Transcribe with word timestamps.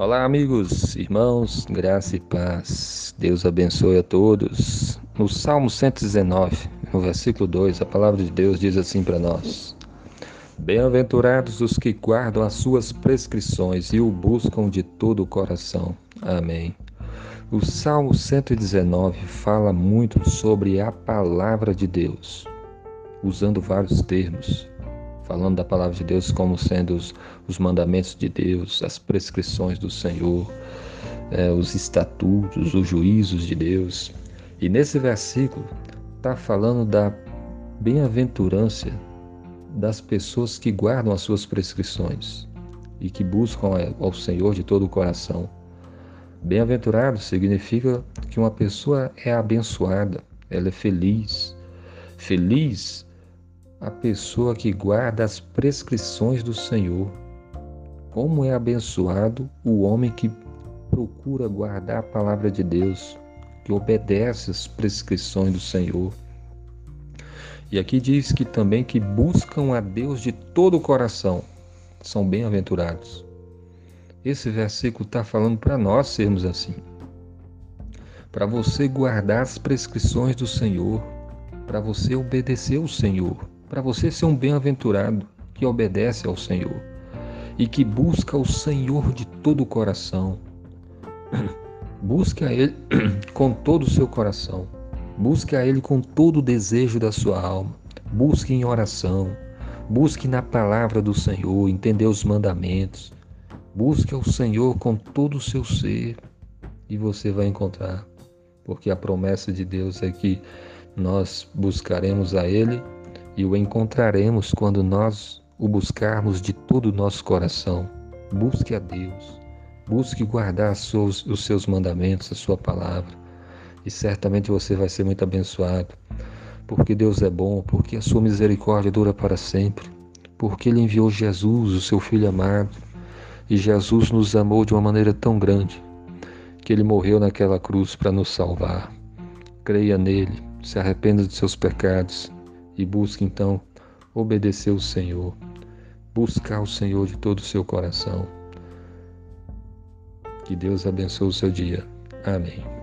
Olá, 0.00 0.24
amigos, 0.24 0.96
irmãos, 0.96 1.66
graça 1.68 2.16
e 2.16 2.20
paz. 2.20 3.14
Deus 3.18 3.44
abençoe 3.44 3.98
a 3.98 4.02
todos. 4.02 4.98
No 5.18 5.28
Salmo 5.28 5.68
119, 5.68 6.56
no 6.90 7.00
versículo 7.00 7.46
2, 7.46 7.82
a 7.82 7.84
palavra 7.84 8.24
de 8.24 8.30
Deus 8.30 8.58
diz 8.58 8.78
assim 8.78 9.04
para 9.04 9.18
nós: 9.18 9.76
Bem-aventurados 10.56 11.60
os 11.60 11.76
que 11.76 11.92
guardam 11.92 12.42
as 12.42 12.54
suas 12.54 12.92
prescrições 12.92 13.92
e 13.92 14.00
o 14.00 14.10
buscam 14.10 14.70
de 14.70 14.82
todo 14.82 15.22
o 15.22 15.26
coração. 15.26 15.94
Amém. 16.22 16.74
O 17.50 17.62
Salmo 17.62 18.14
119 18.14 19.18
fala 19.26 19.70
muito 19.70 20.26
sobre 20.26 20.80
a 20.80 20.90
palavra 20.90 21.74
de 21.74 21.86
Deus, 21.86 22.46
usando 23.22 23.60
vários 23.60 24.00
termos 24.00 24.69
falando 25.30 25.54
da 25.54 25.64
palavra 25.64 25.94
de 25.94 26.02
Deus 26.02 26.32
como 26.32 26.58
sendo 26.58 26.96
os, 26.96 27.14
os 27.46 27.56
mandamentos 27.56 28.16
de 28.16 28.28
Deus, 28.28 28.82
as 28.82 28.98
prescrições 28.98 29.78
do 29.78 29.88
Senhor, 29.88 30.52
é, 31.30 31.48
os 31.52 31.72
estatutos, 31.72 32.74
os 32.74 32.88
juízos 32.88 33.46
de 33.46 33.54
Deus. 33.54 34.12
E 34.60 34.68
nesse 34.68 34.98
versículo 34.98 35.64
está 36.16 36.34
falando 36.34 36.84
da 36.84 37.14
bem-aventurança 37.78 38.88
das 39.76 40.00
pessoas 40.00 40.58
que 40.58 40.72
guardam 40.72 41.12
as 41.12 41.20
suas 41.20 41.46
prescrições 41.46 42.48
e 43.00 43.08
que 43.08 43.22
buscam 43.22 43.68
ao 44.00 44.12
Senhor 44.12 44.52
de 44.52 44.64
todo 44.64 44.86
o 44.86 44.88
coração. 44.88 45.48
Bem-aventurado 46.42 47.20
significa 47.20 48.02
que 48.30 48.40
uma 48.40 48.50
pessoa 48.50 49.12
é 49.24 49.32
abençoada, 49.32 50.24
ela 50.50 50.66
é 50.66 50.72
feliz. 50.72 51.54
Feliz 52.18 53.06
a 53.80 53.90
pessoa 53.90 54.54
que 54.54 54.72
guarda 54.72 55.24
as 55.24 55.40
prescrições 55.40 56.42
do 56.42 56.52
Senhor. 56.52 57.10
Como 58.10 58.44
é 58.44 58.52
abençoado 58.52 59.48
o 59.64 59.82
homem 59.82 60.10
que 60.10 60.30
procura 60.90 61.48
guardar 61.48 61.98
a 61.98 62.02
palavra 62.02 62.50
de 62.50 62.62
Deus, 62.62 63.18
que 63.64 63.72
obedece 63.72 64.50
às 64.50 64.66
prescrições 64.66 65.52
do 65.54 65.60
Senhor. 65.60 66.12
E 67.72 67.78
aqui 67.78 68.00
diz 68.00 68.32
que 68.32 68.44
também 68.44 68.84
que 68.84 69.00
buscam 69.00 69.74
a 69.74 69.80
Deus 69.80 70.20
de 70.20 70.32
todo 70.32 70.76
o 70.76 70.80
coração 70.80 71.42
são 72.02 72.28
bem-aventurados. 72.28 73.24
Esse 74.22 74.50
versículo 74.50 75.06
está 75.06 75.24
falando 75.24 75.56
para 75.56 75.78
nós 75.78 76.08
sermos 76.08 76.44
assim. 76.44 76.74
Para 78.30 78.44
você 78.44 78.86
guardar 78.88 79.42
as 79.42 79.56
prescrições 79.56 80.36
do 80.36 80.46
Senhor, 80.46 81.02
para 81.66 81.80
você 81.80 82.14
obedecer 82.14 82.78
o 82.78 82.88
Senhor 82.88 83.49
para 83.70 83.80
você 83.80 84.10
ser 84.10 84.26
um 84.26 84.36
bem-aventurado 84.36 85.24
que 85.54 85.64
obedece 85.64 86.26
ao 86.26 86.36
Senhor 86.36 86.82
e 87.56 87.68
que 87.68 87.84
busca 87.84 88.36
o 88.36 88.44
Senhor 88.44 89.12
de 89.12 89.24
todo 89.24 89.62
o 89.62 89.66
coração. 89.66 90.38
Busque 92.02 92.44
a 92.44 92.52
Ele 92.52 92.74
com 93.32 93.52
todo 93.52 93.82
o 93.82 93.90
seu 93.90 94.08
coração. 94.08 94.66
Busque 95.16 95.54
a 95.54 95.64
Ele 95.64 95.80
com 95.80 96.00
todo 96.00 96.38
o 96.38 96.42
desejo 96.42 96.98
da 96.98 97.12
sua 97.12 97.40
alma. 97.40 97.76
Busque 98.10 98.54
em 98.54 98.64
oração. 98.64 99.36
Busque 99.88 100.26
na 100.26 100.40
palavra 100.40 101.02
do 101.02 101.12
Senhor, 101.12 101.68
entender 101.68 102.06
os 102.06 102.24
mandamentos. 102.24 103.12
Busque 103.74 104.14
ao 104.14 104.24
Senhor 104.24 104.78
com 104.78 104.96
todo 104.96 105.36
o 105.36 105.40
seu 105.40 105.62
ser 105.62 106.16
e 106.88 106.96
você 106.96 107.30
vai 107.30 107.46
encontrar. 107.46 108.06
Porque 108.64 108.90
a 108.90 108.96
promessa 108.96 109.52
de 109.52 109.64
Deus 109.64 110.02
é 110.02 110.10
que 110.10 110.40
nós 110.96 111.48
buscaremos 111.54 112.34
a 112.34 112.48
Ele 112.48 112.82
e 113.36 113.44
o 113.44 113.56
encontraremos 113.56 114.52
quando 114.52 114.82
nós 114.82 115.42
o 115.58 115.68
buscarmos 115.68 116.40
de 116.40 116.52
todo 116.52 116.86
o 116.86 116.92
nosso 116.92 117.22
coração. 117.24 117.88
Busque 118.32 118.74
a 118.74 118.78
Deus, 118.78 119.38
busque 119.86 120.24
guardar 120.24 120.72
os 120.72 121.44
seus 121.44 121.66
mandamentos, 121.66 122.32
a 122.32 122.34
sua 122.34 122.56
palavra, 122.56 123.14
e 123.84 123.90
certamente 123.90 124.50
você 124.50 124.74
vai 124.74 124.88
ser 124.88 125.04
muito 125.04 125.22
abençoado, 125.22 125.94
porque 126.66 126.94
Deus 126.94 127.20
é 127.22 127.28
bom, 127.28 127.62
porque 127.62 127.96
a 127.96 128.00
sua 128.00 128.20
misericórdia 128.20 128.90
dura 128.90 129.12
para 129.12 129.36
sempre, 129.36 129.88
porque 130.38 130.68
Ele 130.68 130.80
enviou 130.80 131.10
Jesus, 131.10 131.72
o 131.72 131.80
seu 131.80 132.00
Filho 132.00 132.28
amado, 132.28 132.70
e 133.48 133.56
Jesus 133.56 134.10
nos 134.10 134.36
amou 134.36 134.64
de 134.64 134.72
uma 134.72 134.80
maneira 134.80 135.12
tão 135.12 135.38
grande 135.38 135.82
que 136.64 136.72
Ele 136.72 136.84
morreu 136.84 137.18
naquela 137.18 137.58
cruz 137.58 137.96
para 137.96 138.12
nos 138.12 138.28
salvar. 138.28 138.92
Creia 139.64 139.98
nele, 139.98 140.42
se 140.62 140.78
arrependa 140.78 141.24
dos 141.24 141.36
seus 141.36 141.56
pecados 141.56 142.32
e 142.80 142.86
busque 142.86 143.24
então 143.24 143.60
obedecer 144.14 144.70
o 144.70 144.80
Senhor, 144.80 145.36
buscar 146.14 146.60
o 146.60 146.66
Senhor 146.66 147.06
de 147.06 147.16
todo 147.16 147.38
o 147.38 147.42
seu 147.42 147.64
coração. 147.64 148.26
Que 150.44 150.56
Deus 150.56 150.86
abençoe 150.86 151.28
o 151.28 151.32
seu 151.32 151.50
dia. 151.50 151.86
Amém. 152.24 152.79